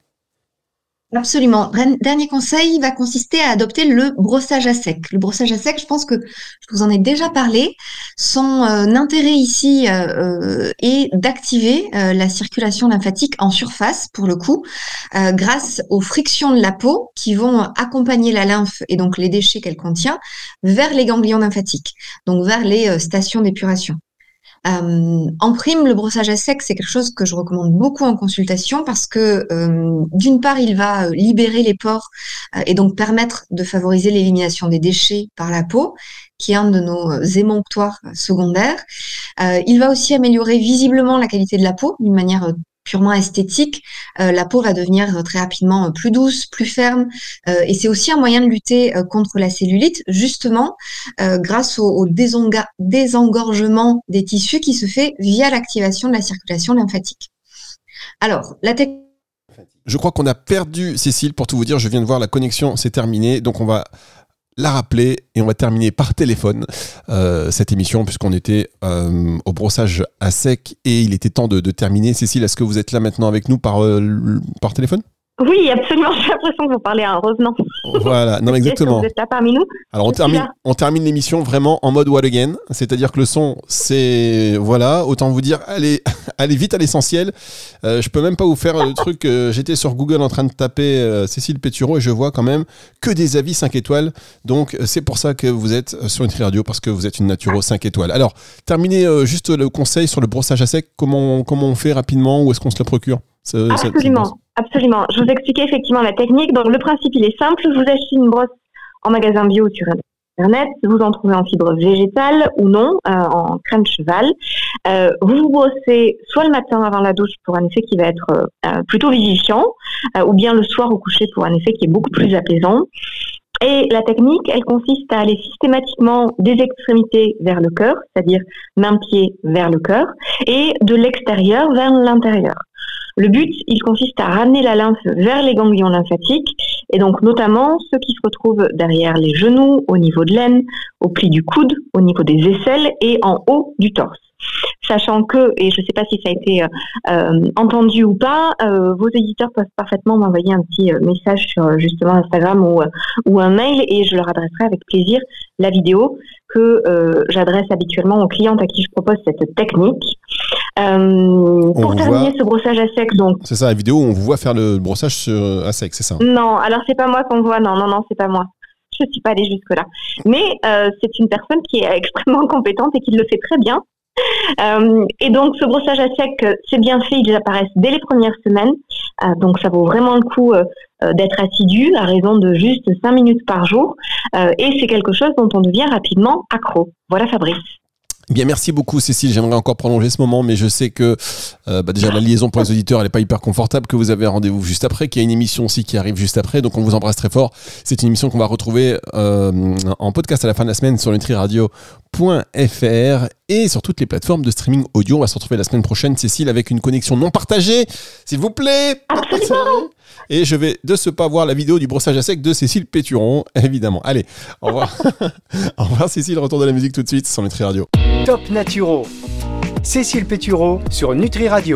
Absolument. 1.16 1.72
Dernier 2.02 2.28
conseil 2.28 2.80
va 2.82 2.92
consister 2.92 3.40
à 3.40 3.52
adopter 3.52 3.86
le 3.86 4.12
brossage 4.18 4.68
à 4.68 4.74
sec. 4.74 5.10
Le 5.14 5.20
brossage 5.20 5.54
à 5.54 5.58
sec, 5.58 5.80
je 5.80 5.86
pense 5.86 6.04
que 6.04 6.16
je 6.16 6.76
vous 6.76 6.82
en 6.82 6.90
ai 6.90 6.98
déjà 6.98 7.30
parlé. 7.30 7.78
Son 8.18 8.64
euh, 8.64 8.94
intérêt 8.94 9.32
ici 9.32 9.88
euh, 9.88 10.74
est 10.80 11.10
d'activer 11.14 11.88
euh, 11.96 12.12
la 12.12 12.28
circulation 12.28 12.90
lymphatique 12.90 13.36
en 13.40 13.52
surface, 13.52 14.10
pour 14.14 14.28
le 14.28 14.36
coup, 14.36 14.66
grâce 15.14 15.82
aux 15.90 16.02
frictions 16.02 16.54
de 16.54 16.62
la 16.62 16.74
peau 16.74 17.12
qui 17.16 17.36
vont 17.36 17.62
accompagner 17.78 18.34
la 18.34 18.44
lymphe 18.44 18.84
et 18.90 18.98
donc 18.98 19.18
les 19.18 19.30
déchets 19.30 19.62
qu'elle 19.62 19.78
contient 19.78 20.20
vers 20.64 20.94
les 20.94 21.06
ganglions 21.06 21.38
lymphatiques, 21.38 21.94
donc 22.26 22.46
vers 22.46 22.66
les 22.66 23.00
stations 23.00 23.40
d'épuration. 23.40 23.96
Euh, 24.68 25.30
en 25.40 25.54
prime, 25.54 25.86
le 25.86 25.94
brossage 25.94 26.30
à 26.30 26.36
sec, 26.36 26.62
c'est 26.62 26.76
quelque 26.76 26.90
chose 26.90 27.14
que 27.14 27.26
je 27.26 27.36
recommande 27.36 27.74
beaucoup 27.74 28.04
en 28.04 28.18
consultation 28.18 28.84
parce 28.84 29.08
que 29.08 29.48
euh, 29.52 30.04
d'une 30.12 30.42
part, 30.42 30.60
il 30.60 30.76
va 30.76 31.06
euh, 31.06 31.12
libérer 31.12 31.64
les 31.64 31.74
pores 31.74 32.10
et 32.66 32.74
donc 32.74 32.96
permettre 32.96 33.46
de 33.52 33.64
favoriser 33.64 34.12
l'élimination 34.12 34.68
des 34.68 34.80
déchets 34.80 35.28
par 35.36 35.52
la 35.52 35.64
peau, 35.64 35.96
qui 36.38 36.52
est 36.52 36.56
un 36.56 36.70
de 36.70 36.80
nos 36.80 37.22
émonctoires 37.22 38.00
secondaires. 38.14 38.84
il 39.40 39.80
va 39.80 39.90
aussi 39.92 40.14
améliorer 40.14 40.58
visiblement 40.58 41.18
la 41.18 41.28
qualité 41.28 41.58
de 41.58 41.64
la 41.64 41.74
peau 41.74 41.96
d'une 42.00 42.14
manière 42.14 42.54
purement 42.88 43.12
esthétique, 43.12 43.84
euh, 44.20 44.32
la 44.32 44.46
peau 44.46 44.62
va 44.62 44.74
devenir 44.74 45.24
très 45.24 45.40
rapidement 45.40 45.88
euh, 45.88 45.92
plus 45.92 46.10
douce, 46.10 46.46
plus 46.46 46.66
ferme. 46.66 47.08
Euh, 47.48 47.62
et 47.68 47.74
c'est 47.74 47.90
aussi 47.90 48.12
un 48.12 48.18
moyen 48.18 48.42
de 48.42 48.48
lutter 48.48 48.94
contre 49.10 49.38
la 49.38 49.50
cellulite, 49.50 50.04
justement, 50.08 50.76
grâce 51.20 51.80
au, 51.80 52.08
désengorgement 52.80 54.02
des 54.08 54.24
tissus 54.24 54.60
qui 54.60 54.74
se 54.74 54.86
fait 54.86 55.14
via 55.20 55.50
l'activation 55.50 56.08
de 56.08 56.14
la 56.14 56.22
circulation 56.22 56.74
lymphatique. 56.74 57.30
Alors, 58.22 58.56
la 58.64 58.74
technique 58.74 59.04
je 59.86 59.98
crois 59.98 60.12
qu'on 60.12 60.26
a 60.26 60.36
perdu 60.36 60.98
Cécile, 60.98 61.34
pour 61.34 61.48
tout 61.48 61.56
vous 61.56 61.64
dire, 61.64 61.80
je 61.80 61.88
viens 61.88 62.02
de 62.02 62.06
voir 62.06 62.20
la 62.20 62.28
connexion, 62.28 62.76
c'est 62.76 62.90
terminé, 62.90 63.40
donc 63.40 63.62
on 63.62 63.66
va 63.66 63.86
la 64.58 64.72
rappeler 64.72 65.18
et 65.36 65.42
on 65.42 65.46
va 65.46 65.54
terminer 65.54 65.92
par 65.92 66.14
téléphone 66.16 66.66
euh, 67.10 67.52
cette 67.52 67.72
émission 67.72 68.04
puisqu'on 68.06 68.34
était 68.34 68.70
euh, 68.84 69.38
au 69.46 69.54
brossage 69.54 70.04
à 70.20 70.32
sec 70.32 70.76
et 70.84 71.02
il 71.02 71.14
était 71.14 71.30
temps 71.30 71.48
de, 71.48 71.60
terminer. 71.72 72.14
Cécile, 72.14 72.44
est-ce 72.44 72.56
que 72.56 72.64
vous 72.64 72.78
êtes 72.78 72.92
là 72.92 73.00
maintenant 73.00 73.28
avec 73.28 73.50
nous 73.50 73.58
par, 73.60 73.84
euh, 73.84 74.40
par 74.62 74.74
téléphone? 74.74 75.02
Oui, 75.40 75.70
absolument. 75.70 76.12
J'ai 76.22 76.30
l'impression 76.30 76.68
que 76.68 76.74
vous 76.74 76.80
parlez 76.80 77.04
à 77.04 77.12
un 77.12 77.18
revenant. 77.18 77.54
Voilà, 78.02 78.42
non, 78.42 78.56
exactement. 78.56 79.00
Vous 79.00 79.06
êtes 79.06 79.18
là 79.18 79.28
parmi 79.30 79.54
nous? 79.54 79.66
Alors, 79.94 80.08
on 80.08 80.12
termine, 80.12 80.48
on 80.66 80.74
termine 80.74 81.04
l'émission 81.04 81.42
vraiment 81.44 81.80
en 81.84 81.92
mode 81.92 82.10
what 82.10 82.26
again. 82.26 82.56
C'est-à-dire 82.72 83.12
que 83.12 83.20
le 83.20 83.26
son, 83.26 83.58
c'est. 83.68 84.58
Voilà, 84.58 85.06
autant 85.06 85.30
vous 85.30 85.42
dire, 85.42 85.60
allez, 85.68 86.02
allez 86.40 86.56
vite 86.58 86.74
à 86.74 86.80
l'essentiel. 86.80 87.32
Euh, 87.84 88.02
je 88.02 88.10
peux 88.10 88.22
même 88.22 88.36
pas 88.36 88.46
vous 88.46 88.56
faire 88.56 88.84
le 88.84 88.94
truc. 88.94 89.26
Euh, 89.26 89.52
J'étais 89.52 89.76
sur 89.76 89.94
Google 89.94 90.22
en 90.24 90.30
train 90.30 90.44
de 90.44 90.52
taper 90.52 90.98
euh, 90.98 91.28
Cécile 91.28 91.60
Pétureau 91.60 91.98
et 91.98 92.02
je 92.02 92.10
vois 92.10 92.32
quand 92.32 92.44
même 92.44 92.66
que 93.00 93.12
des 93.12 93.38
avis 93.38 93.54
5 93.54 93.76
étoiles. 93.76 94.14
Donc, 94.44 94.76
c'est 94.86 95.02
pour 95.02 95.20
ça 95.20 95.36
que 95.36 95.48
vous 95.48 95.72
êtes 95.74 96.08
sur 96.08 96.26
une 96.26 96.32
radio 96.32 96.64
parce 96.64 96.80
que 96.80 96.90
vous 96.90 97.06
êtes 97.06 97.20
une 97.20 97.28
naturo 97.28 97.62
5 97.62 97.86
étoiles. 97.86 98.12
Alors, 98.12 98.34
terminez 98.66 99.06
juste 99.26 99.50
le 99.50 99.70
conseil 99.70 100.08
sur 100.08 100.20
le 100.20 100.28
brossage 100.28 100.62
à 100.64 100.66
sec. 100.66 100.88
Comment, 100.96 101.44
comment 101.44 101.68
on 101.68 101.76
fait 101.76 101.94
rapidement 101.94 102.44
Où 102.44 102.52
est-ce 102.52 102.60
qu'on 102.60 102.72
se 102.72 102.80
le 102.80 102.86
procure? 102.86 103.20
Absolument. 103.54 104.40
Absolument. 104.56 105.06
Je 105.14 105.22
vous 105.22 105.28
expliquer 105.28 105.64
effectivement 105.64 106.02
la 106.02 106.14
technique. 106.14 106.54
Donc, 106.54 106.68
le 106.68 106.80
principe, 106.80 107.14
il 107.14 107.26
est 107.26 107.38
simple. 107.38 107.62
Vous 107.74 107.82
achetez 107.82 108.16
une 108.16 108.30
brosse 108.30 108.50
en 109.04 109.12
magasin 109.12 109.46
bio 109.46 109.70
sur 109.70 109.88
Internet. 110.40 110.68
Vous 110.84 110.98
en 110.98 111.12
trouvez 111.12 111.36
en 111.36 111.44
fibre 111.46 111.74
végétale 111.76 112.50
ou 112.58 112.70
non, 112.70 113.00
euh, 113.08 113.12
en 113.12 113.58
crème 113.60 113.86
cheval. 113.86 114.26
Euh, 114.88 115.10
vous 115.22 115.36
vous 115.36 115.50
brossez 115.50 116.18
soit 116.28 116.44
le 116.44 116.52
matin 116.52 116.82
avant 116.84 117.00
la 117.00 117.14
douche 117.14 117.34
pour 117.44 117.58
un 117.58 117.66
effet 117.66 117.82
qui 117.82 117.98
va 117.98 118.06
être 118.06 118.50
euh, 118.66 118.84
plutôt 118.88 119.10
vivifiant, 119.10 119.66
ou 120.26 120.34
bien 120.34 120.54
le 120.54 120.64
soir 120.64 120.92
au 120.92 121.00
coucher 121.00 121.26
pour 121.34 121.46
un 121.46 121.54
effet 121.54 121.74
qui 121.74 121.86
est 121.86 121.90
beaucoup 121.90 122.12
plus 122.12 122.34
apaisant. 122.36 122.84
Et 123.66 123.88
la 123.90 124.04
technique, 124.04 124.48
elle 124.54 124.64
consiste 124.64 125.12
à 125.12 125.22
aller 125.22 125.36
systématiquement 125.38 126.28
des 126.38 126.52
extrémités 126.52 127.36
vers 127.42 127.60
le 127.60 127.70
cœur, 127.70 127.96
c'est-à-dire 128.14 128.42
main-pied 128.76 129.34
vers 129.44 129.72
le 129.72 129.80
cœur, 129.80 130.06
et 130.46 130.74
de 130.82 130.96
l'extérieur 130.96 131.72
vers 131.74 131.92
l'intérieur. 131.92 132.56
Le 133.18 133.30
but, 133.30 133.52
il 133.68 133.82
consiste 133.82 134.20
à 134.20 134.28
ramener 134.28 134.62
la 134.62 134.76
lymphe 134.76 134.98
vers 135.06 135.42
les 135.42 135.56
ganglions 135.56 135.90
lymphatiques, 135.90 136.56
et 136.94 137.00
donc 137.00 137.22
notamment 137.24 137.78
ceux 137.92 138.00
qui 138.00 138.14
se 138.14 138.20
retrouvent 138.24 138.68
derrière 138.74 139.16
les 139.16 139.34
genoux, 139.34 139.84
au 139.88 139.98
niveau 139.98 140.24
de 140.24 140.34
l'aine, 140.34 140.64
au 141.02 141.10
pli 141.10 141.30
du 141.30 141.44
coude, 141.44 141.74
au 141.94 142.02
niveau 142.02 142.24
des 142.24 142.40
aisselles 142.48 142.92
et 143.02 143.18
en 143.24 143.44
haut 143.48 143.74
du 143.80 143.92
torse 143.92 144.20
sachant 144.88 145.24
que, 145.24 145.54
et 145.58 145.70
je 145.72 145.82
ne 145.82 145.86
sais 145.86 145.94
pas 145.94 146.04
si 146.10 146.20
ça 146.24 146.30
a 146.30 146.34
été 146.34 146.64
euh, 146.64 146.68
euh, 147.10 147.52
entendu 147.56 148.04
ou 148.04 148.16
pas, 148.16 148.54
euh, 148.62 148.94
vos 148.94 149.10
éditeurs 149.10 149.50
peuvent 149.54 149.66
parfaitement 149.76 150.18
m'envoyer 150.18 150.54
un 150.54 150.62
petit 150.62 150.92
message 151.02 151.48
sur 151.48 151.78
justement 151.78 152.14
Instagram 152.14 152.64
ou, 152.66 152.82
ou 153.26 153.40
un 153.40 153.50
mail 153.50 153.84
et 153.88 154.04
je 154.04 154.16
leur 154.16 154.30
adresserai 154.30 154.66
avec 154.66 154.80
plaisir 154.88 155.20
la 155.60 155.70
vidéo 155.70 156.18
que 156.50 156.82
j'adresse 157.30 157.66
habituellement 157.70 158.22
aux 158.24 158.28
clientes 158.28 158.62
à 158.62 158.68
qui 158.68 158.82
je 158.82 158.90
propose 158.92 159.18
cette 159.26 159.54
technique. 159.56 160.18
Pour 160.78 161.96
terminer 161.96 162.34
ce 162.38 162.44
brossage 162.44 162.80
à 162.80 162.88
sec, 162.96 163.14
donc. 163.16 163.38
C'est 163.44 163.56
ça, 163.56 163.68
la 163.68 163.74
vidéo 163.74 163.96
où 163.96 164.04
on 164.04 164.12
vous 164.12 164.24
voit 164.24 164.38
faire 164.38 164.54
le 164.54 164.78
brossage 164.78 165.30
à 165.66 165.72
sec, 165.72 165.94
c'est 165.94 166.04
ça 166.04 166.18
Non, 166.22 166.58
alors 166.58 166.82
c'est 166.88 166.98
pas 166.98 167.08
moi 167.08 167.24
qu'on 167.24 167.42
voit, 167.42 167.60
non, 167.60 167.76
non, 167.76 167.88
non, 167.88 168.04
c'est 168.08 168.18
pas 168.18 168.28
moi 168.28 168.46
je 169.00 169.06
ne 169.06 169.12
suis 169.12 169.22
pas 169.22 169.30
allée 169.30 169.46
jusque-là. 169.46 169.84
Mais 170.26 170.42
c'est 170.64 171.20
une 171.20 171.30
personne 171.30 171.62
qui 171.70 171.82
est 171.84 171.90
extrêmement 171.96 172.48
compétente 172.48 172.96
et 172.96 173.00
qui 173.00 173.12
le 173.12 173.26
fait 173.30 173.38
très 173.48 173.60
bien. 173.60 173.84
Euh, 174.62 175.06
et 175.20 175.30
donc, 175.30 175.56
ce 175.60 175.66
brossage 175.66 176.00
à 176.00 176.08
sec, 176.16 176.32
euh, 176.44 176.54
c'est 176.70 176.80
bien 176.80 177.00
fait, 177.02 177.18
ils 177.20 177.36
apparaissent 177.36 177.68
dès 177.76 177.92
les 177.92 178.00
premières 178.00 178.36
semaines. 178.46 178.74
Euh, 179.24 179.36
donc, 179.38 179.60
ça 179.60 179.70
vaut 179.70 179.86
vraiment 179.86 180.16
le 180.16 180.22
coup 180.22 180.54
d'être 181.14 181.40
assidu 181.40 181.94
à 181.96 182.06
raison 182.06 182.38
de 182.38 182.56
juste 182.56 182.90
5 183.04 183.12
minutes 183.12 183.46
par 183.46 183.66
jour. 183.66 183.96
et 184.34 184.80
c'est 184.80 184.88
quelque 184.88 185.14
chose 185.14 185.30
dont 185.38 185.48
on 185.54 185.62
devient 185.62 185.86
rapidement 185.92 186.46
accro. 186.52 186.90
Voilà, 187.08 187.28
Fabrice. 187.28 187.56
Bien, 188.30 188.44
merci 188.44 188.74
beaucoup 188.74 189.00
Cécile. 189.00 189.32
J'aimerais 189.32 189.56
encore 189.56 189.78
prolonger 189.78 190.10
ce 190.10 190.20
moment, 190.20 190.44
mais 190.44 190.58
je 190.58 190.68
sais 190.68 190.90
que 190.90 191.16
euh, 191.70 191.82
bah, 191.82 191.94
déjà 191.94 192.12
la 192.12 192.20
liaison 192.20 192.50
pour 192.50 192.62
les 192.62 192.70
auditeurs, 192.72 193.02
n'est 193.02 193.08
pas 193.08 193.22
hyper 193.22 193.40
confortable, 193.40 193.88
que 193.88 193.96
vous 193.96 194.10
avez 194.10 194.26
un 194.26 194.32
rendez-vous 194.32 194.62
juste 194.64 194.84
après, 194.84 195.08
qu'il 195.08 195.22
y 195.22 195.24
a 195.24 195.24
une 195.24 195.32
émission 195.32 195.64
aussi 195.64 195.86
qui 195.86 195.98
arrive 195.98 196.18
juste 196.18 196.38
après, 196.38 196.62
donc 196.62 196.78
on 196.78 196.82
vous 196.82 196.94
embrasse 196.94 197.16
très 197.16 197.30
fort. 197.30 197.54
C'est 197.86 198.02
une 198.02 198.08
émission 198.10 198.30
qu'on 198.30 198.38
va 198.38 198.46
retrouver 198.46 199.00
euh, 199.14 199.78
en 200.00 200.12
podcast 200.12 200.44
à 200.44 200.48
la 200.48 200.54
fin 200.54 200.64
de 200.64 200.68
la 200.68 200.74
semaine 200.74 200.98
sur 200.98 201.14
nutriradio.fr 202.16 203.28
et 203.50 203.68
sur 203.68 203.82
toutes 203.82 204.00
les 204.00 204.06
plateformes 204.06 204.44
de 204.44 204.52
streaming 204.52 204.86
audio. 204.94 205.18
On 205.18 205.20
va 205.22 205.28
se 205.28 205.36
retrouver 205.36 205.58
la 205.58 205.64
semaine 205.64 205.82
prochaine, 205.82 206.18
Cécile, 206.18 206.50
avec 206.50 206.70
une 206.70 206.82
connexion 206.82 207.16
non 207.16 207.32
partagée, 207.32 207.86
s'il 208.26 208.40
vous 208.40 208.50
plaît. 208.50 209.02
Absolument. 209.10 209.90
Et 210.30 210.46
je 210.46 210.56
vais 210.56 210.78
de 210.84 210.96
ce 210.96 211.10
pas 211.10 211.28
voir 211.28 211.46
la 211.46 211.54
vidéo 211.54 211.80
du 211.80 211.88
brossage 211.88 212.18
à 212.18 212.22
sec 212.22 212.42
de 212.42 212.54
Cécile 212.54 212.86
Péturon, 212.86 213.44
évidemment. 213.56 214.02
Allez, 214.04 214.26
au 214.62 214.68
revoir. 214.68 214.96
au 215.78 215.84
revoir 215.84 216.10
Cécile, 216.10 216.40
retour 216.40 216.60
de 216.60 216.66
la 216.66 216.72
musique 216.72 216.94
tout 216.94 217.04
de 217.04 217.08
suite 217.08 217.28
sur 217.28 217.44
Nutri 217.44 217.64
Radio. 217.64 217.88
Top 218.26 218.50
Naturo. 218.50 219.06
Cécile 219.84 220.26
Pétureau 220.26 220.82
sur 220.90 221.16
Nutri 221.16 221.48
Radio. 221.48 221.76